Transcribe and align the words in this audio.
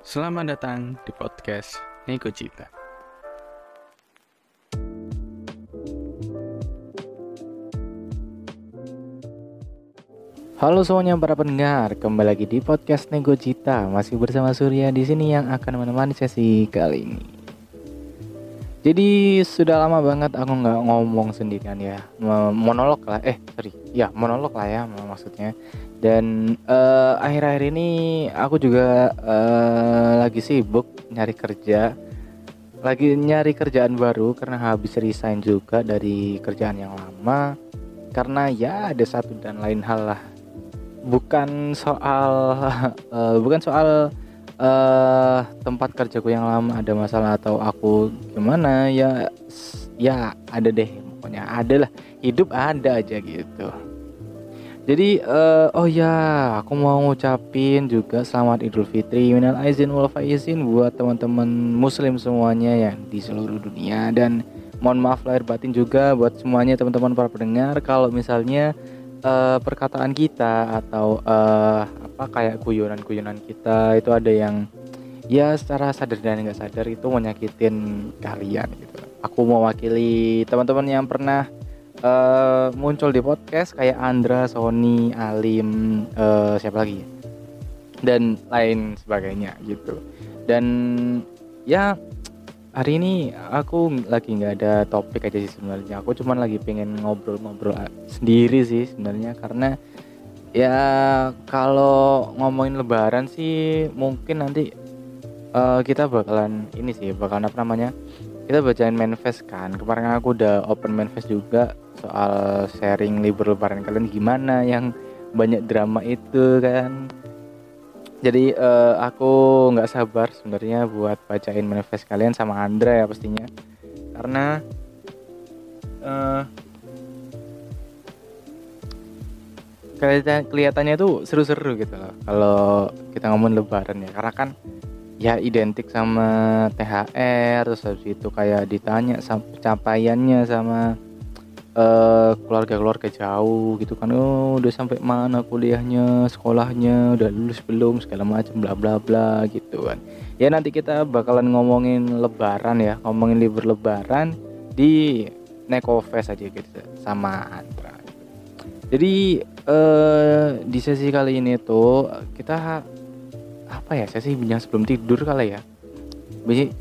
Selamat 0.00 0.56
datang 0.56 0.96
di 1.04 1.12
podcast 1.12 1.76
Nego 2.08 2.32
Cita. 2.32 2.72
Halo 10.56 10.80
semuanya 10.88 11.20
para 11.20 11.36
pendengar, 11.36 11.92
kembali 12.00 12.32
lagi 12.32 12.48
di 12.48 12.64
podcast 12.64 13.12
Nego 13.12 13.36
Cita. 13.36 13.92
Masih 13.92 14.16
bersama 14.16 14.56
Surya 14.56 14.88
di 14.88 15.04
sini 15.04 15.36
yang 15.36 15.52
akan 15.52 15.84
menemani 15.84 16.16
sesi 16.16 16.64
kali 16.72 17.04
ini. 17.04 17.39
Jadi 18.80 19.40
sudah 19.44 19.84
lama 19.84 20.00
banget 20.00 20.32
aku 20.32 20.56
nggak 20.56 20.80
ngomong 20.88 21.36
sendirian 21.36 21.76
ya, 21.76 22.00
monolog 22.48 23.04
lah. 23.04 23.20
Eh 23.20 23.36
sorry, 23.52 23.76
ya 23.92 24.08
monolog 24.16 24.56
lah 24.56 24.64
ya 24.64 24.80
maksudnya. 24.88 25.52
Dan 26.00 26.56
eh, 26.64 27.14
akhir-akhir 27.20 27.62
ini 27.76 27.88
aku 28.32 28.56
juga 28.56 29.12
uh, 29.20 30.24
lagi 30.24 30.40
sibuk 30.40 31.12
nyari 31.12 31.36
kerja, 31.36 31.92
lagi 32.80 33.12
nyari 33.20 33.52
kerjaan 33.52 34.00
baru 34.00 34.32
karena 34.32 34.56
habis 34.72 34.96
resign 34.96 35.44
juga 35.44 35.84
dari 35.84 36.40
kerjaan 36.40 36.80
yang 36.80 36.96
lama. 36.96 37.60
Karena 38.16 38.48
ya 38.48 38.96
ada 38.96 39.04
satu 39.04 39.36
dan 39.44 39.60
lain 39.60 39.84
hal 39.84 40.16
lah 40.16 40.20
bukan 41.04 41.72
soal 41.72 42.32
uh, 43.12 43.36
bukan 43.44 43.60
soal 43.60 44.12
uh, 44.60 45.48
tempat 45.64 45.96
kerjaku 45.96 46.30
yang 46.30 46.44
lama 46.44 46.76
ada 46.76 46.92
masalah 46.92 47.40
atau 47.40 47.56
aku 47.58 48.12
gimana 48.36 48.92
ya 48.92 49.32
ya 49.96 50.36
ada 50.52 50.68
deh 50.68 50.90
pokoknya 51.18 51.42
ada 51.48 51.88
lah. 51.88 51.90
Hidup 52.20 52.52
ada 52.52 53.00
aja 53.00 53.16
gitu. 53.16 53.68
Jadi 54.88 55.22
uh, 55.22 55.68
oh 55.76 55.86
ya 55.86 56.10
aku 56.64 56.72
mau 56.74 56.98
ngucapin 57.04 57.86
juga 57.86 58.24
selamat 58.24 58.64
Idul 58.64 58.88
Fitri 58.88 59.30
minal 59.30 59.54
aizin 59.60 59.92
wal 59.92 60.08
faizin 60.08 60.66
buat 60.66 60.96
teman-teman 60.96 61.46
muslim 61.76 62.16
semuanya 62.16 62.74
yang 62.74 62.96
di 63.12 63.20
seluruh 63.20 63.60
dunia. 63.60 64.08
Dan 64.10 64.42
mohon 64.80 64.98
maaf 64.98 65.22
lahir 65.28 65.44
batin 65.44 65.70
juga 65.70 66.16
buat 66.16 66.40
semuanya 66.40 66.80
teman-teman 66.80 67.12
para 67.12 67.28
pendengar. 67.28 67.76
Kalau 67.84 68.08
misalnya 68.08 68.72
uh, 69.24 69.58
perkataan 69.60 70.12
kita 70.12 70.82
atau 70.84 71.20
uh, 71.24 71.84
apa 71.86 72.24
kayak 72.28 72.56
guyonan-guyonan 72.64 73.38
kita 73.44 73.96
itu 73.96 74.10
ada 74.12 74.32
yang 74.32 74.68
ya 75.30 75.54
secara 75.54 75.94
sadar 75.94 76.18
dan 76.18 76.42
nggak 76.42 76.58
sadar 76.58 76.86
itu 76.90 77.06
menyakitin 77.06 78.08
kalian 78.18 78.68
gitu. 78.76 78.98
Aku 79.20 79.44
mewakili 79.44 80.44
teman-teman 80.48 80.86
yang 80.88 81.04
pernah 81.04 81.46
uh, 82.00 82.72
muncul 82.74 83.12
di 83.12 83.20
podcast 83.20 83.76
kayak 83.76 84.00
Andra, 84.00 84.48
Sony, 84.48 85.12
Alim, 85.12 86.04
uh, 86.16 86.56
siapa 86.56 86.82
lagi 86.84 87.04
ya? 87.04 87.08
dan 88.00 88.40
lain 88.48 88.96
sebagainya 88.96 89.56
gitu. 89.68 90.00
Dan 90.48 90.64
ya 91.68 91.94
hari 92.70 93.02
ini 93.02 93.34
aku 93.34 93.90
lagi 94.06 94.30
nggak 94.34 94.54
ada 94.62 94.72
topik 94.86 95.26
aja 95.26 95.38
sih 95.42 95.50
sebenarnya. 95.50 96.02
Aku 96.02 96.14
cuman 96.14 96.38
lagi 96.38 96.62
pengen 96.62 96.98
ngobrol-ngobrol 97.02 97.74
sendiri 98.06 98.62
sih 98.62 98.86
sebenarnya. 98.86 99.34
Karena 99.38 99.74
ya 100.54 100.78
kalau 101.46 102.34
ngomongin 102.38 102.78
lebaran 102.78 103.26
sih 103.26 103.86
mungkin 103.94 104.46
nanti 104.46 104.70
uh, 105.54 105.82
kita 105.82 106.06
bakalan 106.06 106.66
ini 106.78 106.94
sih 106.94 107.10
bakalan 107.14 107.50
apa 107.50 107.56
namanya 107.62 107.90
kita 108.46 108.62
bacain 108.62 108.94
manifest 108.94 109.46
kan. 109.50 109.74
Kemarin 109.74 110.14
aku 110.14 110.34
udah 110.34 110.66
open 110.70 110.94
manifest 110.94 111.30
juga 111.30 111.74
soal 111.98 112.66
sharing 112.78 113.20
libur 113.20 113.52
lebaran 113.52 113.82
kalian 113.84 114.08
gimana 114.08 114.62
yang 114.64 114.94
banyak 115.30 115.62
drama 115.70 116.02
itu 116.02 116.58
kan 116.58 117.06
jadi 118.20 118.52
uh, 118.52 119.00
aku 119.00 119.32
nggak 119.72 119.88
sabar 119.88 120.28
sebenarnya 120.36 120.84
buat 120.84 121.16
bacain 121.24 121.64
manifest 121.64 122.04
kalian 122.04 122.36
sama 122.36 122.60
Andra 122.60 123.00
ya 123.00 123.08
pastinya. 123.08 123.48
Karena 124.12 124.60
uh, 126.04 126.42
kelihatan 129.96 130.48
kelihatannya 130.52 130.94
tuh 131.00 131.24
seru-seru 131.24 131.76
gitu 131.80 131.96
loh 131.96 132.12
kalau 132.28 132.92
kita 133.16 133.32
ngomong 133.32 133.56
lebaran 133.56 134.04
ya. 134.04 134.12
Karena 134.12 134.32
kan 134.36 134.48
ya 135.16 135.40
identik 135.40 135.88
sama 135.88 136.68
THR 136.76 137.64
terus 137.68 137.84
habis 137.88 138.04
itu 138.04 138.28
kayak 138.28 138.68
ditanya 138.68 139.24
sama 139.24 139.44
pencapaiannya 139.48 140.40
sama 140.44 140.96
keluarga 141.70 142.36
keluarga-keluarga 142.76 143.08
jauh 143.14 143.78
gitu 143.78 143.94
kan. 143.94 144.10
Oh 144.10 144.58
udah 144.58 144.72
sampai 144.74 144.98
mana 144.98 145.46
kuliahnya 145.46 146.26
sekolahnya 146.26 147.14
udah 147.18 147.28
lulus 147.30 147.62
belum 147.62 148.02
segala 148.02 148.26
macam 148.26 148.58
bla 148.58 148.74
bla 148.74 148.98
bla 148.98 149.46
gitu 149.46 149.86
kan. 149.86 149.98
Ya 150.40 150.50
nanti 150.50 150.74
kita 150.74 151.06
bakalan 151.06 151.50
ngomongin 151.52 152.20
lebaran 152.20 152.82
ya 152.82 152.98
ngomongin 153.06 153.38
libur 153.38 153.64
lebaran 153.64 154.34
di 154.74 155.26
Nekofest 155.70 156.34
aja 156.34 156.46
gitu 156.50 156.80
sama 156.98 157.46
Antra 157.46 158.00
jadi 158.90 159.38
eh, 159.46 160.48
di 160.66 160.78
sesi 160.82 161.14
kali 161.14 161.38
ini 161.38 161.54
tuh 161.62 162.10
kita 162.34 162.82
apa 163.70 163.92
ya 163.94 164.10
sesi 164.10 164.34
bincang 164.34 164.58
sebelum 164.58 164.82
tidur 164.82 165.22
kali 165.22 165.54
ya? 165.54 165.60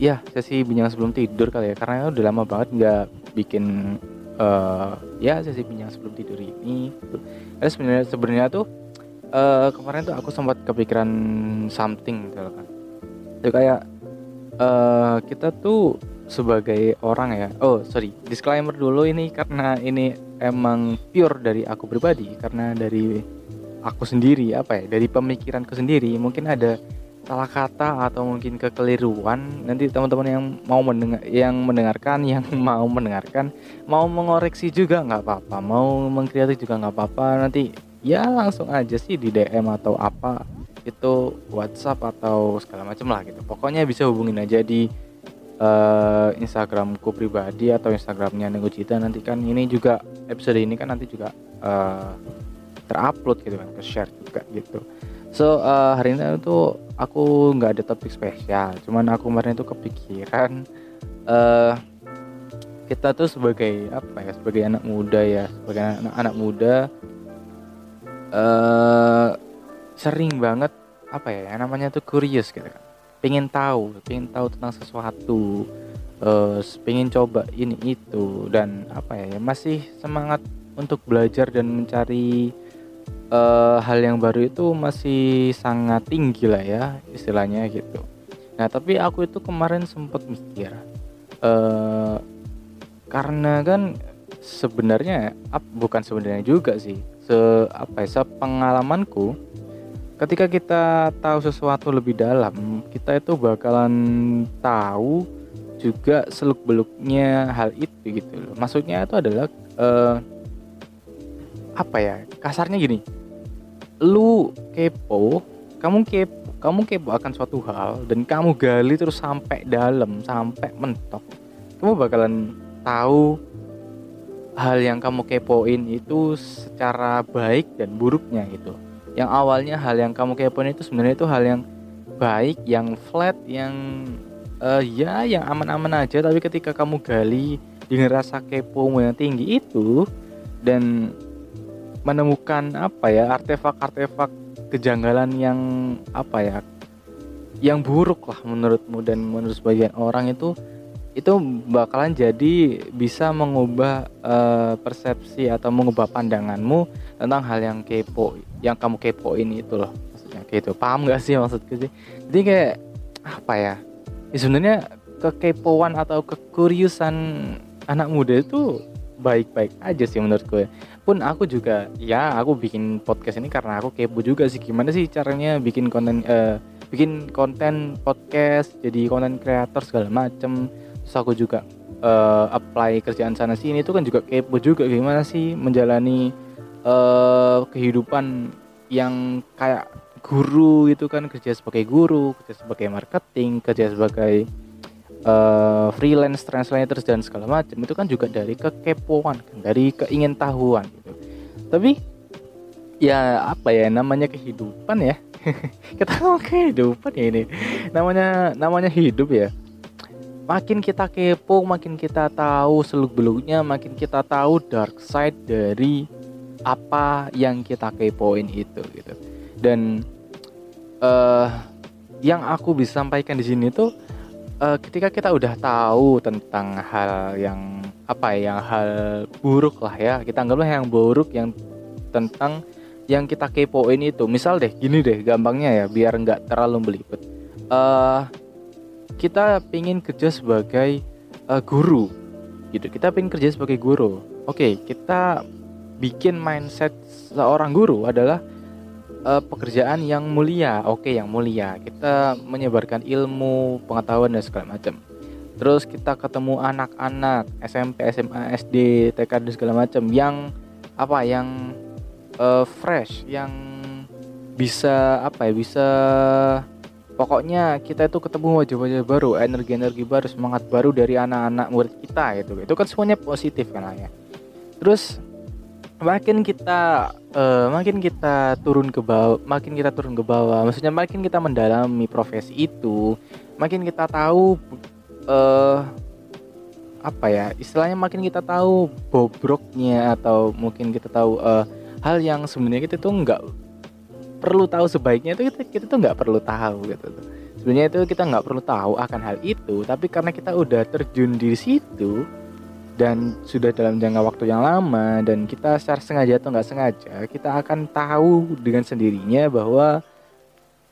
Ya 0.02 0.16
sesi 0.34 0.66
bincang 0.66 0.90
sebelum 0.90 1.14
tidur 1.14 1.54
kali 1.54 1.72
ya 1.72 1.76
karena 1.78 2.10
udah 2.10 2.24
lama 2.26 2.44
banget 2.50 2.68
nggak 2.74 3.04
bikin 3.38 3.96
uh, 4.40 4.96
ya 5.20 5.44
sesi 5.44 5.62
bincang 5.62 5.92
sebelum 5.92 6.16
tidur 6.16 6.40
ini. 6.40 6.90
Ada 7.60 7.70
sebenarnya 7.76 8.04
sebenarnya 8.08 8.46
tuh 8.50 8.66
uh, 9.36 9.70
kemarin 9.76 10.08
tuh 10.08 10.16
aku 10.16 10.32
sempat 10.32 10.58
kepikiran 10.64 11.10
something 11.70 12.32
gitu 12.32 12.50
kan. 12.50 12.66
Itu 13.44 13.50
kayak 13.52 13.80
uh, 14.58 15.22
kita 15.28 15.52
tuh 15.60 16.00
sebagai 16.30 16.94
orang 17.02 17.34
ya 17.34 17.50
oh 17.66 17.82
sorry 17.82 18.14
disclaimer 18.30 18.70
dulu 18.70 19.02
ini 19.02 19.34
karena 19.34 19.74
ini 19.82 20.14
emang 20.38 20.94
pure 21.10 21.42
dari 21.42 21.66
aku 21.66 21.90
pribadi 21.90 22.38
karena 22.38 22.78
dari 22.78 23.18
aku 23.82 24.06
sendiri 24.06 24.54
apa 24.54 24.78
ya 24.78 24.86
dari 24.86 25.10
pemikiranku 25.10 25.74
sendiri 25.74 26.14
mungkin 26.22 26.46
ada 26.46 26.78
salah 27.28 27.50
kata 27.50 28.10
atau 28.10 28.26
mungkin 28.26 28.58
kekeliruan 28.58 29.68
nanti 29.68 29.86
teman-teman 29.92 30.28
yang 30.28 30.44
mau 30.66 30.82
mendengar 30.82 31.22
yang 31.28 31.54
mendengarkan 31.62 32.26
yang 32.26 32.44
mau 32.70 32.86
mendengarkan 32.90 33.54
mau 33.86 34.06
mengoreksi 34.10 34.74
juga 34.74 35.04
nggak 35.06 35.22
apa-apa 35.22 35.58
mau 35.62 36.10
mengkritik 36.10 36.66
juga 36.66 36.80
nggak 36.82 36.94
apa-apa 36.96 37.46
nanti 37.46 37.70
ya 38.02 38.26
langsung 38.26 38.72
aja 38.72 38.96
sih 38.96 39.20
di 39.20 39.30
DM 39.30 39.68
atau 39.70 40.00
apa 40.00 40.48
itu 40.88 41.36
WhatsApp 41.52 42.00
atau 42.18 42.58
segala 42.64 42.88
macam 42.88 43.08
lah 43.12 43.22
gitu. 43.28 43.40
Pokoknya 43.44 43.84
bisa 43.84 44.08
hubungin 44.08 44.40
aja 44.40 44.64
di 44.64 44.88
uh, 45.60 46.32
Instagramku 46.40 47.12
pribadi 47.12 47.70
atau 47.70 47.92
Instagramnya 47.92 48.48
Nego 48.50 48.72
Cita 48.72 48.96
nanti 48.98 49.20
kan 49.20 49.40
ini 49.44 49.68
juga 49.68 50.00
episode 50.32 50.60
ini 50.60 50.74
kan 50.80 50.90
nanti 50.90 51.06
juga 51.06 51.30
uh, 51.62 52.16
terupload 52.90 53.46
gitu 53.46 53.56
kan 53.60 53.70
ke 53.76 53.82
share 53.86 54.12
juga 54.26 54.42
gitu 54.50 54.80
so 55.30 55.62
uh, 55.62 55.94
hari 55.96 56.16
ini 56.18 56.38
tuh 56.42 56.78
aku 57.00 57.56
nggak 57.56 57.80
ada 57.80 57.84
topik 57.88 58.12
spesial. 58.12 58.76
Cuman 58.84 59.08
aku 59.08 59.32
kemarin 59.32 59.56
itu 59.56 59.64
kepikiran 59.64 60.68
uh, 61.26 61.80
kita 62.92 63.16
tuh 63.16 63.30
sebagai 63.32 63.88
apa 63.94 64.18
ya 64.26 64.32
sebagai 64.36 64.62
anak 64.66 64.84
muda 64.84 65.22
ya 65.24 65.46
sebagai 65.48 65.84
anak 66.04 66.14
anak 66.18 66.36
muda 66.36 66.76
uh, 68.34 69.30
sering 69.94 70.42
banget 70.42 70.74
apa 71.10 71.30
ya 71.32 71.56
namanya 71.56 71.94
tuh 71.94 72.04
curious 72.04 72.52
gitu 72.52 72.68
kan. 72.68 72.84
Pengen 73.24 73.48
tahu 73.48 73.96
pengen 74.04 74.28
tahu 74.32 74.52
tentang 74.52 74.74
sesuatu 74.76 75.70
uh, 76.20 76.60
pengen 76.84 77.08
coba 77.08 77.48
ini 77.56 77.80
itu 77.96 78.52
dan 78.52 78.90
apa 78.92 79.16
ya 79.16 79.40
masih 79.40 79.86
semangat 80.04 80.44
untuk 80.80 81.04
belajar 81.04 81.52
dan 81.52 81.68
mencari 81.68 82.56
uh, 83.30 83.80
hal 83.82 84.00
yang 84.02 84.18
baru 84.18 84.46
itu 84.50 84.74
masih 84.76 85.54
sangat 85.56 86.06
tinggi 86.10 86.46
lah 86.46 86.62
ya 86.62 86.84
istilahnya 87.14 87.66
gitu. 87.70 88.02
Nah 88.60 88.68
tapi 88.68 89.00
aku 89.00 89.24
itu 89.24 89.40
kemarin 89.40 89.88
sempat 89.88 90.26
mikir 90.28 90.76
uh, 91.44 92.20
karena 93.10 93.66
kan 93.66 93.98
sebenarnya 94.40 95.34
bukan 95.76 96.06
sebenarnya 96.06 96.44
juga 96.46 96.78
sih 96.78 97.00
se 97.26 97.38
apa 97.74 98.06
ya 98.06 98.24
pengalamanku 98.24 99.36
ketika 100.20 100.46
kita 100.52 100.84
tahu 101.24 101.40
sesuatu 101.44 101.90
lebih 101.90 102.18
dalam 102.18 102.84
kita 102.92 103.18
itu 103.18 103.34
bakalan 103.40 103.94
tahu 104.60 105.24
juga 105.80 106.28
seluk 106.28 106.60
beluknya 106.68 107.56
hal 107.56 107.72
itu 107.80 108.20
gitu 108.20 108.34
loh 108.36 108.54
maksudnya 108.60 109.08
itu 109.08 109.16
adalah 109.16 109.48
uh, 109.80 110.20
apa 111.80 111.98
ya 112.04 112.16
kasarnya 112.44 112.76
gini 112.76 113.00
lu 114.00 114.56
kepo 114.72 115.44
kamu 115.80 116.04
kepo 116.08 116.40
kamu 116.60 116.84
kepo 116.84 117.10
akan 117.16 117.32
suatu 117.32 117.64
hal 117.64 118.04
dan 118.08 118.28
kamu 118.28 118.56
gali 118.56 118.96
terus 119.00 119.20
sampai 119.20 119.64
dalam 119.64 120.20
sampai 120.24 120.72
mentok 120.76 121.24
kamu 121.80 121.96
bakalan 121.96 122.52
tahu 122.84 123.40
hal 124.60 124.78
yang 124.84 125.00
kamu 125.00 125.24
kepoin 125.24 125.88
itu 125.88 126.36
secara 126.36 127.24
baik 127.24 127.80
dan 127.80 127.96
buruknya 127.96 128.44
gitu. 128.52 128.76
Yang 129.16 129.30
awalnya 129.32 129.76
hal 129.80 129.96
yang 129.96 130.12
kamu 130.12 130.36
kepoin 130.36 130.76
itu 130.76 130.84
sebenarnya 130.84 131.16
itu 131.16 131.28
hal 131.32 131.44
yang 131.48 131.62
baik 132.20 132.60
yang 132.68 133.00
flat 133.08 133.40
yang 133.48 134.04
uh, 134.60 134.84
ya 134.84 135.24
yang 135.24 135.48
aman-aman 135.48 136.04
aja. 136.04 136.20
Tapi 136.20 136.44
ketika 136.44 136.76
kamu 136.76 137.00
gali 137.00 137.56
dengan 137.88 138.20
rasa 138.20 138.44
kepo 138.44 138.92
yang 139.00 139.16
tinggi 139.16 139.64
itu 139.64 140.04
dan 140.60 141.16
menemukan 142.04 142.72
apa 142.76 143.12
ya 143.12 143.36
artefak-artefak 143.36 144.32
kejanggalan 144.72 145.30
yang 145.36 145.60
apa 146.16 146.38
ya 146.40 146.58
yang 147.60 147.84
buruk 147.84 148.32
lah 148.32 148.40
menurutmu 148.48 149.04
dan 149.04 149.20
menurut 149.20 149.56
sebagian 149.58 149.92
orang 150.00 150.32
itu 150.32 150.56
itu 151.18 151.36
bakalan 151.68 152.16
jadi 152.16 152.80
bisa 152.94 153.36
mengubah 153.36 154.08
uh, 154.24 154.74
persepsi 154.80 155.52
atau 155.52 155.68
mengubah 155.68 156.08
pandanganmu 156.08 156.88
tentang 157.20 157.42
hal 157.44 157.60
yang 157.60 157.80
kepo 157.84 158.40
yang 158.64 158.78
kamu 158.80 158.96
kepoin 159.02 159.50
itu 159.52 159.76
loh. 159.76 159.92
Maksudnya 159.92 160.42
gitu. 160.48 160.72
Paham 160.78 161.10
gak 161.10 161.20
sih 161.20 161.36
maksudku 161.36 161.76
sih? 161.76 161.92
Jadi 162.30 162.40
kayak 162.46 162.74
apa 163.26 163.54
ya, 163.58 163.76
ya 164.32 164.38
sebenarnya 164.38 164.78
kekepoan 165.20 166.00
atau 166.00 166.24
kekuriusan 166.24 167.16
anak 167.90 168.08
muda 168.08 168.40
itu 168.40 168.80
baik-baik 169.20 169.76
aja 169.84 170.06
sih 170.08 170.24
menurut 170.24 170.44
gue. 170.48 170.66
Pun 171.04 171.20
aku 171.20 171.46
juga 171.46 171.92
ya 172.00 172.34
aku 172.40 172.56
bikin 172.56 173.04
podcast 173.04 173.38
ini 173.38 173.52
karena 173.52 173.78
aku 173.78 173.92
kepo 173.94 174.24
juga 174.24 174.48
sih 174.48 174.58
gimana 174.58 174.90
sih 174.90 175.06
caranya 175.12 175.60
bikin 175.60 175.92
konten 175.92 176.24
uh, 176.26 176.58
bikin 176.90 177.30
konten 177.30 178.00
podcast 178.02 178.74
jadi 178.82 179.12
konten 179.12 179.38
kreator 179.38 179.84
segala 179.84 180.08
macem. 180.10 180.72
Terus 181.04 181.16
aku 181.16 181.32
juga 181.36 181.62
uh, 182.02 182.48
apply 182.54 183.04
kerjaan 183.04 183.36
sana 183.36 183.54
sini 183.54 183.84
itu 183.84 183.92
kan 183.92 184.08
juga 184.08 184.24
kepo 184.24 184.58
juga 184.58 184.88
gimana 184.88 185.22
sih 185.22 185.54
menjalani 185.54 186.32
uh, 186.88 187.68
kehidupan 187.70 188.52
yang 188.90 189.46
kayak 189.54 189.86
guru 190.26 190.92
itu 190.92 191.08
kan 191.08 191.32
kerja 191.32 191.56
sebagai 191.56 191.88
guru 191.88 192.36
kerja 192.42 192.54
sebagai 192.60 192.92
marketing 192.92 193.64
kerja 193.64 193.94
sebagai 193.94 194.50
uh, 195.26 195.90
freelance 195.96 196.46
translators 196.46 197.04
dan 197.04 197.20
segala 197.20 197.48
macam 197.48 197.76
itu 197.80 197.94
kan 197.96 198.06
juga 198.08 198.30
dari 198.30 198.56
kekepoan 198.56 199.38
kan 199.40 199.58
dari 199.64 199.92
keingintahuan 199.92 200.86
gitu. 200.88 201.12
Tapi 201.70 202.00
ya 203.00 203.48
apa 203.52 203.72
ya 203.72 203.88
namanya 203.92 204.28
kehidupan 204.28 204.98
ya. 205.04 205.16
Kita 206.00 206.20
ngomong 206.20 206.44
kehidupan 206.44 207.12
ya 207.16 207.26
ini. 207.32 207.44
Namanya 207.96 208.54
namanya 208.56 208.92
hidup 208.92 209.32
ya. 209.32 209.50
Makin 210.50 210.82
kita 210.82 211.06
kepo 211.06 211.62
makin 211.62 211.94
kita 211.94 212.26
tahu 212.34 212.82
seluk 212.82 213.14
beluknya 213.14 213.62
makin 213.62 213.94
kita 213.94 214.26
tahu 214.26 214.58
dark 214.58 214.98
side 214.98 215.38
dari 215.46 216.10
apa 216.66 217.30
yang 217.38 217.62
kita 217.62 217.94
kepoin 217.94 218.50
itu 218.50 218.82
gitu. 218.98 219.14
Dan 219.62 220.02
uh, 221.06 221.54
yang 222.26 222.42
aku 222.44 222.74
bisa 222.74 222.98
sampaikan 222.98 223.38
di 223.38 223.46
sini 223.46 223.70
tuh 223.70 223.94
uh, 224.60 224.78
ketika 224.80 225.08
kita 225.10 225.30
udah 225.32 225.56
tahu 225.58 226.20
tentang 226.20 226.78
hal 226.80 227.36
yang 227.40 227.82
apa 228.06 228.36
ya 228.36 228.60
hal 228.60 228.90
buruk 229.40 229.82
lah 229.82 229.96
ya 229.96 230.14
kita 230.22 230.42
anggaplah 230.42 230.70
yang 230.70 230.86
buruk 230.88 231.30
yang 231.34 231.54
tentang 232.10 232.64
yang 233.10 233.26
kita 233.26 233.50
kepoin 233.50 234.06
itu. 234.06 234.30
Misal 234.30 234.62
deh 234.62 234.70
gini 234.70 235.02
deh 235.02 235.26
gampangnya 235.26 235.84
ya 235.84 235.86
biar 235.90 236.14
nggak 236.14 236.46
terlalu 236.46 236.78
belibet 236.80 237.22
uh, 237.70 238.28
kita 239.16 239.62
pingin 239.70 240.02
kerja 240.02 240.34
sebagai 240.34 241.02
uh, 241.48 241.62
guru 241.64 242.10
gitu. 242.74 242.90
Kita 242.90 243.10
pingin 243.14 243.32
kerja 243.32 243.50
sebagai 243.54 243.78
guru. 243.80 244.22
Oke 244.50 244.66
okay, 244.66 244.72
kita 244.82 245.46
bikin 246.02 246.40
mindset 246.40 246.96
seorang 247.30 247.76
guru 247.76 248.10
adalah 248.10 248.42
uh, 249.24 249.42
pekerjaan 249.44 250.04
yang 250.04 250.28
mulia. 250.28 250.84
Oke, 250.86 251.16
yang 251.16 251.28
mulia. 251.28 251.76
Kita 251.80 252.38
menyebarkan 252.40 253.04
ilmu, 253.04 253.84
pengetahuan 253.88 254.32
dan 254.36 254.44
segala 254.44 254.76
macam. 254.78 254.96
Terus 255.60 255.84
kita 255.84 256.16
ketemu 256.16 256.64
anak-anak 256.64 257.52
SMP, 257.60 258.08
SMA, 258.16 258.56
SD, 258.56 258.76
TK 259.12 259.32
dan 259.44 259.52
segala 259.52 259.74
macam 259.84 260.04
yang 260.08 260.56
apa? 260.96 261.20
Yang 261.28 261.48
uh, 262.40 262.64
fresh, 262.64 263.28
yang 263.28 263.52
bisa 264.56 265.20
apa 265.28 265.52
ya? 265.52 265.52
Bisa 265.52 265.88
pokoknya 267.20 267.84
kita 267.84 268.08
itu 268.08 268.24
ketemu 268.24 268.64
wajah-wajah 268.64 269.04
baru, 269.04 269.36
energi-energi 269.36 270.08
baru, 270.08 270.32
semangat 270.32 270.64
baru 270.72 270.96
dari 270.96 271.20
anak-anak 271.20 271.68
murid 271.68 271.94
kita 272.08 272.40
gitu. 272.40 272.52
Itu 272.64 272.74
kan 272.80 272.88
semuanya 272.88 273.20
positif 273.20 273.68
kan 273.76 273.92
ya. 274.00 274.08
Terus 274.80 275.20
makin 276.00 276.48
kita 276.48 277.12
uh, 277.36 277.68
makin 277.68 278.00
kita 278.00 278.56
turun 278.64 278.88
ke 278.88 279.04
bawah 279.04 279.36
makin 279.44 279.76
kita 279.76 279.92
turun 279.92 280.16
ke 280.16 280.24
bawah 280.24 280.64
maksudnya 280.64 280.96
makin 280.96 281.20
kita 281.20 281.44
mendalami 281.44 282.08
profesi 282.08 282.56
itu 282.56 283.20
makin 283.60 283.84
kita 283.84 284.08
tahu 284.08 284.56
uh, 285.28 285.84
apa 287.04 287.28
ya 287.32 287.46
istilahnya 287.60 287.96
makin 288.00 288.24
kita 288.24 288.40
tahu 288.40 288.92
bobroknya 289.12 290.16
atau 290.16 290.56
mungkin 290.56 290.92
kita 290.96 291.12
tahu 291.12 291.40
uh, 291.40 291.64
hal 292.00 292.24
yang 292.24 292.48
sebenarnya 292.48 292.88
kita 292.88 292.96
tuh 293.00 293.12
nggak 293.12 293.42
perlu 294.40 294.68
tahu 294.72 294.88
sebaiknya 294.88 295.36
itu 295.36 295.52
kita, 295.52 295.62
kita 295.68 295.86
tuh 295.88 296.00
nggak 296.00 296.16
perlu 296.16 296.40
tahu 296.40 296.88
gitu 296.88 297.08
sebenarnya 297.60 297.92
itu 297.92 298.00
kita 298.08 298.24
nggak 298.24 298.44
perlu 298.48 298.64
tahu 298.64 298.96
akan 298.96 299.20
hal 299.20 299.38
itu 299.44 299.84
tapi 299.84 300.08
karena 300.08 300.32
kita 300.32 300.56
udah 300.56 300.88
terjun 300.88 301.36
di 301.36 301.52
situ 301.60 302.24
dan 303.00 303.40
sudah 303.48 303.72
dalam 303.72 303.96
jangka 303.96 304.20
waktu 304.20 304.52
yang 304.52 304.60
lama 304.60 305.24
dan 305.24 305.48
kita 305.48 305.80
secara 305.80 306.04
sengaja 306.04 306.36
atau 306.36 306.52
nggak 306.52 306.68
sengaja 306.68 307.14
kita 307.32 307.50
akan 307.64 307.88
tahu 307.88 308.60
dengan 308.60 308.84
sendirinya 308.84 309.48
bahwa 309.48 310.04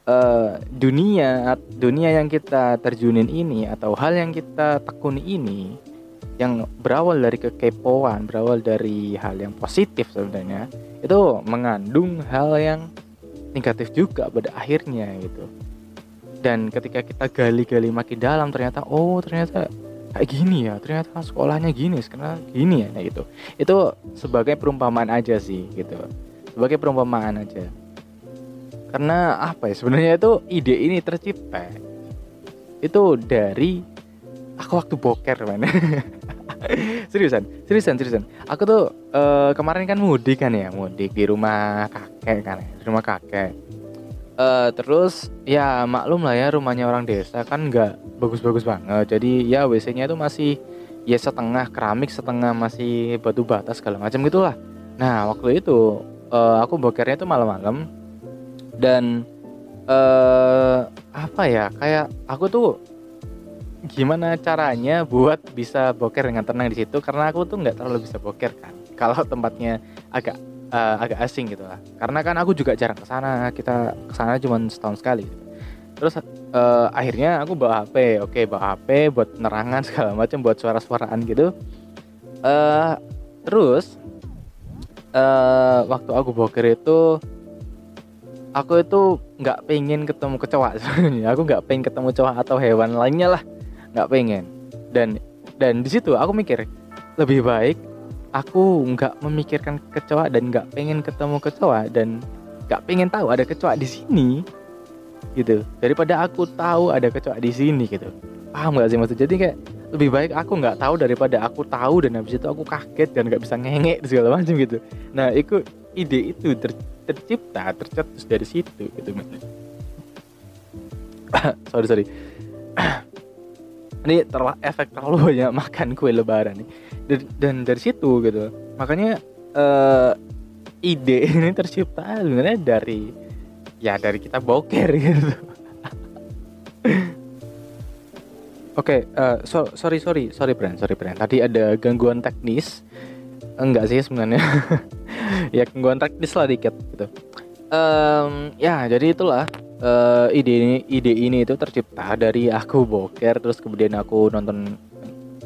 uh, 0.08 0.56
dunia 0.72 1.60
dunia 1.68 2.16
yang 2.16 2.32
kita 2.32 2.80
terjunin 2.80 3.28
ini 3.28 3.68
atau 3.68 3.92
hal 4.00 4.16
yang 4.16 4.32
kita 4.32 4.80
tekuni 4.88 5.20
ini 5.36 5.76
yang 6.40 6.64
berawal 6.80 7.20
dari 7.20 7.36
kekepoan 7.36 8.24
berawal 8.24 8.64
dari 8.64 9.20
hal 9.20 9.36
yang 9.36 9.52
positif 9.52 10.08
sebenarnya 10.16 10.72
itu 11.04 11.20
mengandung 11.44 12.24
hal 12.32 12.56
yang 12.56 12.88
negatif 13.52 13.92
juga 13.92 14.30
pada 14.30 14.54
akhirnya 14.54 15.18
gitu. 15.18 15.46
Dan 16.38 16.70
ketika 16.70 17.02
kita 17.02 17.26
gali-gali 17.34 17.90
makin 17.90 18.22
dalam 18.22 18.54
ternyata 18.54 18.86
oh 18.86 19.18
ternyata 19.18 19.66
kayak 20.18 20.30
gini 20.34 20.66
ya 20.66 20.82
ternyata 20.82 21.22
sekolahnya 21.22 21.70
gini 21.70 22.02
sekarang 22.02 22.42
gini 22.50 22.84
ya 22.84 22.90
nah 22.90 23.04
itu 23.06 23.24
itu 23.62 23.78
sebagai 24.18 24.58
perumpamaan 24.58 25.14
aja 25.14 25.38
sih 25.38 25.70
gitu. 25.78 25.96
Sebagai 26.58 26.82
perumpamaan 26.82 27.46
aja. 27.46 27.70
Karena 28.90 29.38
apa 29.38 29.70
ya 29.70 29.76
sebenarnya 29.78 30.18
itu 30.18 30.32
ide 30.50 30.76
ini 30.76 30.98
tercipta. 31.06 31.70
Itu 32.82 33.14
dari 33.14 33.86
aku 34.58 34.74
waktu 34.74 34.96
boker 34.98 35.38
man 35.46 35.70
seriusan 37.14 37.46
seriusan 37.70 37.96
seriusan. 38.02 38.24
Aku 38.50 38.66
tuh 38.66 38.90
uh, 39.14 39.54
kemarin 39.54 39.86
kan 39.86 40.02
mudik 40.02 40.42
kan 40.42 40.50
ya 40.54 40.74
mudik 40.74 41.14
di 41.14 41.30
rumah 41.30 41.86
kakek 41.94 42.40
kan 42.42 42.58
ya, 42.58 42.70
di 42.74 42.84
rumah 42.90 43.04
kakek 43.06 43.54
uh, 44.38 44.70
terus 44.72 45.34
ya 45.44 45.84
maklum 45.84 46.24
lah 46.24 46.38
ya 46.38 46.54
rumahnya 46.54 46.86
orang 46.88 47.04
desa 47.04 47.44
kan 47.44 47.68
nggak 47.68 48.22
bagus-bagus 48.22 48.64
banget. 48.64 49.18
Jadi 49.18 49.50
ya 49.50 49.66
WC-nya 49.66 50.08
itu 50.08 50.16
masih 50.16 50.52
ya 51.04 51.18
setengah 51.18 51.68
keramik 51.74 52.14
setengah 52.14 52.54
masih 52.54 53.18
batu 53.20 53.44
bata 53.44 53.74
segala 53.74 53.98
macam 54.00 54.22
gitulah. 54.24 54.56
Nah 54.96 55.28
waktu 55.34 55.60
itu 55.60 56.02
uh, 56.30 56.64
aku 56.64 56.78
bokernya 56.78 57.20
itu 57.20 57.28
malam-malam 57.28 57.90
dan 58.78 59.26
uh, 59.90 60.88
apa 61.12 61.44
ya 61.50 61.66
kayak 61.76 62.06
aku 62.30 62.46
tuh 62.48 62.70
gimana 63.88 64.36
caranya 64.36 65.06
buat 65.06 65.40
bisa 65.54 65.94
boker 65.96 66.28
dengan 66.28 66.44
tenang 66.46 66.70
di 66.74 66.84
situ? 66.84 66.98
Karena 67.00 67.30
aku 67.32 67.46
tuh 67.48 67.62
nggak 67.62 67.78
terlalu 67.80 68.06
bisa 68.06 68.18
boker 68.20 68.52
kan 68.58 68.74
kalau 68.98 69.22
tempatnya 69.24 69.80
agak 70.10 70.36
uh, 70.72 70.96
agak 71.02 71.20
asing 71.24 71.48
gitu 71.52 71.64
lah. 71.64 71.80
Karena 72.00 72.20
kan 72.24 72.36
aku 72.40 72.52
juga 72.56 72.76
jarang 72.76 72.98
ke 72.98 73.06
sana 73.08 73.52
kita 73.52 73.96
ke 74.08 74.14
sana 74.16 74.40
cuma 74.42 74.58
setahun 74.68 75.00
sekali. 75.00 75.26
Terus 75.98 76.14
uh, 76.54 76.88
akhirnya 76.94 77.42
aku 77.42 77.58
bawa 77.58 77.84
HP 77.86 78.22
oke 78.22 78.40
bawa 78.46 78.78
HP 78.78 79.10
buat 79.10 79.30
nerangan 79.42 79.82
segala 79.88 80.12
macam 80.14 80.40
buat 80.44 80.58
suara-suaraan 80.60 81.20
gitu. 81.26 81.54
Uh, 82.46 82.94
terus 83.48 83.98
uh, 85.16 85.82
waktu 85.90 86.12
aku 86.14 86.30
boker 86.36 86.66
itu 86.78 87.18
aku 88.54 88.82
itu 88.86 89.02
nggak 89.42 89.66
pengen 89.66 90.06
ketemu 90.06 90.36
kecoa 90.38 90.70
sebenarnya. 90.82 91.28
Aku 91.34 91.42
nggak 91.48 91.64
pengen 91.66 91.84
ketemu 91.86 92.06
kecoa 92.14 92.32
atau 92.38 92.58
hewan 92.62 92.94
lainnya 92.94 93.40
lah. 93.40 93.42
Nggak 93.96 94.10
pengen. 94.12 94.44
Dan 94.94 95.18
dan 95.58 95.82
di 95.82 95.90
situ 95.90 96.14
aku 96.14 96.32
mikir 96.38 96.70
lebih 97.18 97.42
baik 97.42 97.87
aku 98.38 98.86
nggak 98.94 99.18
memikirkan 99.26 99.82
kecoa 99.90 100.30
dan 100.30 100.54
nggak 100.54 100.70
pengen 100.74 101.02
ketemu 101.02 101.38
kecoa 101.42 101.90
dan 101.90 102.22
nggak 102.70 102.82
pengen 102.86 103.10
tahu 103.10 103.34
ada 103.34 103.42
kecoa 103.42 103.74
di 103.74 103.88
sini 103.90 104.30
gitu. 105.34 105.66
Daripada 105.82 106.22
aku 106.22 106.46
tahu 106.46 106.94
ada 106.94 107.10
kecoa 107.10 107.42
di 107.42 107.50
sini 107.50 107.90
gitu. 107.90 108.10
Paham 108.54 108.78
gak 108.78 108.90
sih 108.90 108.98
maksud? 108.98 109.18
Jadi 109.18 109.36
kayak 109.38 109.56
lebih 109.94 110.10
baik 110.12 110.32
aku 110.36 110.60
nggak 110.60 110.78
tahu 110.82 110.94
daripada 111.00 111.38
aku 111.42 111.62
tahu 111.66 112.06
dan 112.06 112.20
habis 112.20 112.36
itu 112.36 112.48
aku 112.48 112.64
kaget 112.68 113.10
dan 113.16 113.30
nggak 113.32 113.42
bisa 113.42 113.56
ngengek 113.58 114.00
segala 114.06 114.38
macam 114.38 114.54
gitu. 114.54 114.78
Nah 115.16 115.34
itu 115.34 115.64
ide 115.98 116.36
itu 116.36 116.54
ter, 116.54 116.72
tercipta 117.10 117.74
tercetus 117.74 118.24
dari 118.30 118.46
situ 118.46 118.86
gitu 118.86 119.10
sorry 121.74 121.88
sorry 121.90 122.06
ini 124.08 124.24
terlah 124.24 124.56
efek 124.64 124.96
terlalu 124.96 125.36
banyak 125.36 125.52
makan 125.62 125.88
kue 125.94 126.16
lebaran 126.16 126.64
nih 126.64 126.68
dan, 127.12 127.20
dan 127.36 127.56
dari 127.68 127.82
situ 127.84 128.24
gitu 128.24 128.50
makanya 128.80 129.20
uh, 129.54 130.16
ide 130.80 131.28
ini 131.36 131.52
tercipta 131.52 132.24
sebenarnya 132.24 132.56
dari 132.56 133.12
ya 133.84 134.00
dari 134.00 134.18
kita 134.24 134.40
boker 134.40 134.90
gitu 135.04 135.34
Oke, 138.78 139.10
okay, 139.10 139.18
uh, 139.18 139.42
so, 139.42 139.66
sorry 139.74 139.98
sorry 139.98 140.30
sorry 140.30 140.54
Brand, 140.54 140.78
sorry 140.78 140.94
Brand. 140.94 141.18
Tadi 141.18 141.42
ada 141.42 141.74
gangguan 141.82 142.22
teknis. 142.22 142.86
Enggak 143.58 143.90
sih 143.90 144.06
sebenarnya. 144.06 144.38
ya 145.58 145.66
gangguan 145.66 145.98
teknis 145.98 146.38
lah 146.38 146.46
dikit 146.46 146.78
gitu. 146.94 147.10
Um, 147.74 148.54
ya 148.62 148.86
jadi 148.86 149.18
itulah 149.18 149.50
uh, 149.82 150.28
ide 150.34 150.54
ini 150.54 150.76
ide 150.90 151.14
ini 151.14 151.44
itu 151.46 151.54
tercipta 151.58 152.18
dari 152.18 152.50
aku 152.50 152.86
boker 152.86 153.42
terus 153.42 153.62
kemudian 153.62 153.94
aku 153.98 154.30
nonton 154.34 154.78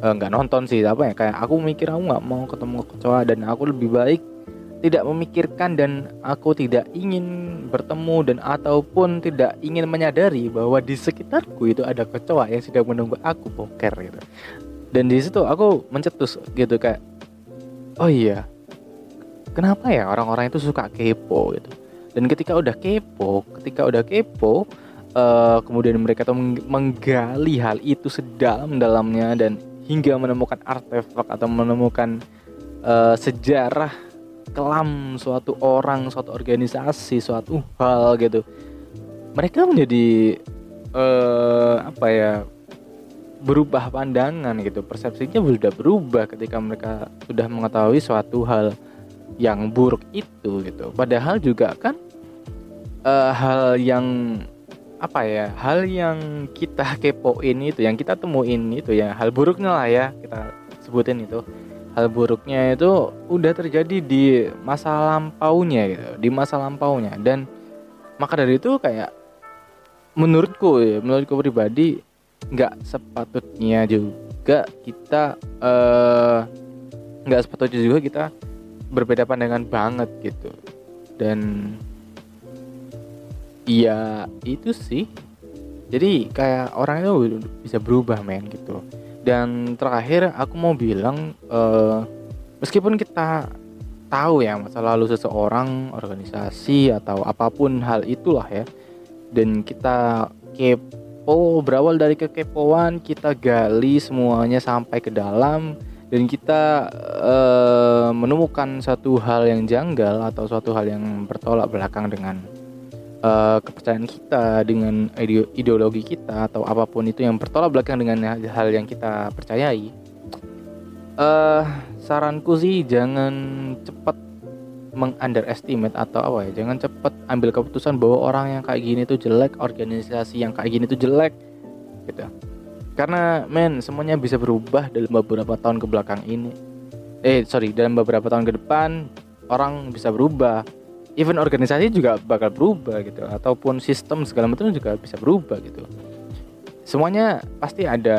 uh, 0.00 0.12
nggak 0.12 0.32
nonton 0.32 0.64
sih 0.68 0.84
apa 0.84 1.10
ya 1.10 1.14
kayak 1.16 1.36
aku 1.36 1.54
mikir 1.60 1.88
aku 1.88 2.02
nggak 2.08 2.24
mau 2.24 2.44
ketemu 2.48 2.78
kecoa 2.86 3.20
dan 3.28 3.38
aku 3.44 3.62
lebih 3.68 3.88
baik 3.92 4.22
tidak 4.82 5.06
memikirkan 5.06 5.78
dan 5.78 6.10
aku 6.26 6.58
tidak 6.58 6.90
ingin 6.90 7.24
bertemu 7.70 8.34
dan 8.34 8.38
ataupun 8.42 9.22
tidak 9.22 9.54
ingin 9.62 9.86
menyadari 9.86 10.50
bahwa 10.50 10.82
di 10.82 10.98
sekitarku 10.98 11.70
itu 11.70 11.86
ada 11.86 12.02
kecoa 12.02 12.50
yang 12.50 12.58
sedang 12.58 12.90
menunggu 12.90 13.14
aku 13.22 13.46
boker 13.46 13.94
gitu. 14.02 14.20
Dan 14.90 15.06
di 15.06 15.22
situ 15.22 15.46
aku 15.46 15.86
mencetus 15.86 16.36
gitu 16.58 16.82
kayak 16.82 16.98
oh 18.02 18.10
iya 18.10 18.44
kenapa 19.52 19.92
ya 19.92 20.08
orang-orang 20.08 20.48
itu 20.48 20.58
suka 20.58 20.88
kepo 20.88 21.52
gitu 21.56 21.70
dan 22.12 22.28
ketika 22.28 22.52
udah 22.56 22.76
kepo 22.76 23.44
ketika 23.60 23.88
udah 23.88 24.04
kepo 24.04 24.68
uh, 25.16 25.58
kemudian 25.64 25.96
mereka 26.00 26.24
tuh 26.24 26.36
menggali 26.68 27.56
hal 27.60 27.80
itu 27.80 28.08
sedalam-dalamnya 28.08 29.36
dan 29.36 29.52
hingga 29.86 30.16
menemukan 30.16 30.60
artefak 30.64 31.26
atau 31.26 31.48
menemukan 31.50 32.22
uh, 32.86 33.18
sejarah 33.18 33.92
kelam 34.52 35.16
suatu 35.16 35.56
orang, 35.62 36.12
suatu 36.12 36.34
organisasi, 36.34 37.18
suatu 37.22 37.64
hal 37.80 38.20
gitu. 38.20 38.44
Mereka 39.32 39.64
menjadi 39.64 40.38
uh, 40.92 41.88
apa 41.88 42.08
ya? 42.10 42.32
berubah 43.42 43.90
pandangan 43.90 44.54
gitu. 44.62 44.86
Persepsinya 44.86 45.42
sudah 45.42 45.74
berubah 45.74 46.30
ketika 46.30 46.62
mereka 46.62 47.10
sudah 47.26 47.50
mengetahui 47.50 47.98
suatu 47.98 48.46
hal 48.46 48.70
yang 49.36 49.70
buruk 49.72 50.02
itu 50.12 50.64
gitu. 50.64 50.90
Padahal 50.92 51.38
juga 51.40 51.72
kan 51.78 51.96
uh, 53.04 53.32
hal 53.32 53.78
yang 53.80 54.38
apa 55.02 55.26
ya 55.26 55.46
hal 55.58 55.82
yang 55.82 56.46
kita 56.54 56.94
kepoin 57.02 57.58
itu 57.58 57.82
yang 57.82 57.98
kita 57.98 58.14
temuin 58.14 58.70
itu 58.70 58.94
ya 58.94 59.10
hal 59.18 59.34
buruknya 59.34 59.70
lah 59.74 59.86
ya 59.88 60.04
kita 60.20 60.40
sebutin 60.84 61.24
itu. 61.24 61.40
Hal 61.92 62.08
buruknya 62.08 62.72
itu 62.72 63.12
udah 63.28 63.52
terjadi 63.52 64.00
di 64.00 64.48
masa 64.64 64.96
lampaunya 65.12 65.82
gitu 65.92 66.08
di 66.16 66.28
masa 66.32 66.56
lampaunya. 66.56 67.12
Dan 67.20 67.44
maka 68.16 68.38
dari 68.40 68.56
itu 68.56 68.80
kayak 68.80 69.12
menurutku 70.16 70.80
ya 70.80 71.00
menurutku 71.00 71.36
pribadi 71.40 72.00
nggak 72.52 72.84
sepatutnya 72.84 73.86
juga 73.86 74.66
kita 74.82 75.38
eh, 75.62 76.38
nggak 77.22 77.40
uh, 77.40 77.44
sepatutnya 77.44 77.80
juga 77.80 77.98
kita 78.02 78.24
berbeda 78.92 79.24
pandangan 79.24 79.64
banget 79.64 80.10
gitu. 80.20 80.52
Dan 81.16 81.72
iya 83.64 84.28
itu 84.44 84.76
sih. 84.76 85.08
Jadi 85.88 86.28
kayak 86.32 86.76
orang 86.76 87.04
itu 87.04 87.12
bisa 87.64 87.80
berubah 87.80 88.20
men 88.20 88.48
gitu. 88.52 88.84
Dan 89.24 89.74
terakhir 89.80 90.30
aku 90.36 90.54
mau 90.60 90.76
bilang 90.76 91.32
uh, 91.48 92.04
meskipun 92.60 92.94
kita 93.00 93.48
tahu 94.12 94.44
ya 94.44 94.60
masa 94.60 94.84
lalu 94.84 95.08
seseorang 95.08 95.88
organisasi 95.96 96.92
atau 96.92 97.24
apa 97.24 97.48
pun 97.48 97.80
hal 97.80 98.04
itulah 98.04 98.44
ya 98.52 98.68
dan 99.32 99.64
kita 99.64 100.28
kepo 100.52 101.64
berawal 101.64 101.96
dari 101.96 102.12
kekepoan 102.12 103.00
kita 103.00 103.32
gali 103.32 103.96
semuanya 103.96 104.60
sampai 104.60 105.00
ke 105.00 105.08
dalam 105.08 105.80
dan 106.12 106.28
kita 106.28 106.92
uh, 107.24 108.12
menemukan 108.12 108.84
satu 108.84 109.16
hal 109.16 109.48
yang 109.48 109.64
janggal 109.64 110.28
atau 110.28 110.44
suatu 110.44 110.76
hal 110.76 110.84
yang 110.84 111.24
bertolak 111.24 111.72
belakang 111.72 112.12
dengan 112.12 112.36
uh, 113.24 113.64
kepercayaan 113.64 114.04
kita 114.04 114.60
dengan 114.68 115.08
ideologi 115.56 116.04
kita 116.04 116.52
atau 116.52 116.68
apa 116.68 116.84
pun 116.84 117.08
itu 117.08 117.24
yang 117.24 117.40
bertolak 117.40 117.72
belakang 117.72 118.04
dengan 118.04 118.36
hal 118.44 118.68
yang 118.68 118.84
kita 118.84 119.32
percayai 119.32 119.88
uh, 121.16 121.64
saranku 121.96 122.60
sih 122.60 122.84
jangan 122.84 123.32
cepat 123.80 124.20
mengunderestimate 124.92 125.96
atau 125.96 126.20
apa 126.20 126.52
ya 126.52 126.60
jangan 126.60 126.76
cepat 126.76 127.16
ambil 127.32 127.56
keputusan 127.56 127.96
bahwa 127.96 128.28
orang 128.28 128.60
yang 128.60 128.62
kayak 128.62 128.84
gini 128.84 129.02
tuh 129.08 129.16
jelek 129.16 129.56
organisasi 129.56 130.44
yang 130.44 130.52
kayak 130.52 130.76
gini 130.76 130.84
tuh 130.84 131.00
jelek 131.00 131.32
gitu 132.04 132.28
karena 132.92 133.48
men 133.48 133.80
semuanya 133.80 134.20
bisa 134.20 134.36
berubah 134.36 134.92
dalam 134.92 135.08
beberapa 135.08 135.56
tahun 135.56 135.80
ke 135.80 135.86
belakang 135.88 136.20
ini. 136.28 136.52
Eh 137.24 137.46
sorry 137.48 137.72
dalam 137.72 137.96
beberapa 137.96 138.28
tahun 138.28 138.44
ke 138.44 138.52
depan 138.60 139.08
orang 139.48 139.92
bisa 139.92 140.12
berubah. 140.12 140.64
Even 141.12 141.36
organisasi 141.36 141.92
juga 141.92 142.16
bakal 142.24 142.48
berubah 142.48 143.04
gitu. 143.04 143.28
Ataupun 143.28 143.80
sistem 143.80 144.24
segala 144.24 144.48
macam 144.48 144.72
juga 144.72 144.96
bisa 144.96 145.20
berubah 145.20 145.60
gitu. 145.60 145.84
Semuanya 146.88 147.44
pasti 147.60 147.84
ada 147.84 148.16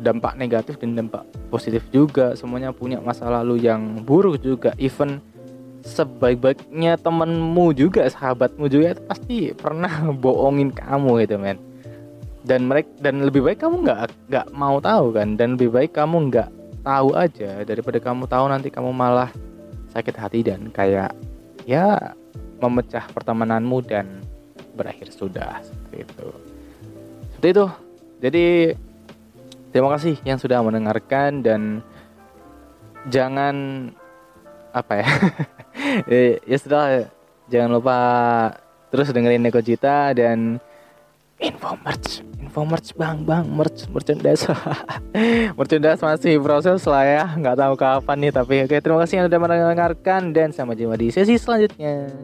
dampak 0.00 0.36
negatif 0.36 0.76
dan 0.76 0.96
dampak 0.96 1.24
positif 1.48 1.84
juga. 1.88 2.36
Semuanya 2.36 2.76
punya 2.76 3.00
masa 3.00 3.28
lalu 3.32 3.64
yang 3.64 4.04
buruk 4.04 4.40
juga. 4.40 4.76
Even 4.76 5.24
sebaik-baiknya 5.84 6.96
temenmu 6.96 7.76
juga 7.76 8.08
sahabatmu 8.08 8.68
juga 8.72 8.96
pasti 9.04 9.52
pernah 9.52 10.08
bohongin 10.24 10.72
kamu 10.72 11.28
gitu 11.28 11.36
men 11.36 11.73
dan 12.44 12.68
mereka 12.68 12.92
dan 13.00 13.24
lebih 13.24 13.40
baik 13.40 13.64
kamu 13.64 13.88
nggak 13.88 14.00
nggak 14.28 14.46
mau 14.52 14.76
tahu 14.76 15.16
kan? 15.16 15.34
Dan 15.34 15.56
lebih 15.56 15.72
baik 15.72 15.96
kamu 15.96 16.28
nggak 16.28 16.48
tahu 16.84 17.16
aja. 17.16 17.64
Daripada 17.64 17.98
kamu 17.98 18.28
tahu 18.28 18.44
nanti 18.52 18.68
kamu 18.68 18.92
malah 18.92 19.32
sakit 19.96 20.14
hati 20.20 20.40
dan 20.44 20.68
kayak 20.68 21.16
ya 21.64 22.12
memecah 22.60 23.08
pertemananmu 23.16 23.80
dan 23.88 24.20
berakhir 24.76 25.08
sudah. 25.08 25.64
Seperti 25.64 26.04
itu. 26.04 26.26
Seperti 27.32 27.48
itu. 27.48 27.66
Jadi 28.20 28.46
terima 29.72 29.88
kasih 29.96 30.14
yang 30.28 30.36
sudah 30.36 30.60
mendengarkan 30.60 31.40
dan 31.40 31.80
jangan 33.08 33.88
apa 34.76 34.92
ya? 35.00 35.08
Ya 36.46 36.58
sudah. 36.60 37.10
Jangan 37.50 37.70
lupa 37.76 37.98
terus 38.88 39.10
dengerin 39.10 39.42
Neko 39.42 39.60
Cita 39.60 40.14
dan 40.16 40.62
info 41.42 41.76
merch 41.82 42.22
info 42.54 42.62
merch 42.70 42.94
bang 42.94 43.18
bang 43.26 43.42
merch 43.50 43.90
merchandise. 43.90 44.46
Merchandise 45.58 45.98
masih 45.98 46.38
proses 46.38 46.86
lah 46.86 47.02
ya. 47.02 47.24
Nggak 47.34 47.58
tahu 47.58 47.74
kapan 47.74 48.16
nih 48.22 48.30
tapi 48.30 48.54
oke 48.62 48.78
terima 48.78 49.02
kasih 49.02 49.14
yang 49.18 49.26
sudah 49.26 49.40
mendengarkan 49.42 50.30
dan 50.30 50.54
sampai 50.54 50.78
jumpa 50.78 50.94
di 50.94 51.10
sesi 51.10 51.34
selanjutnya 51.34 52.14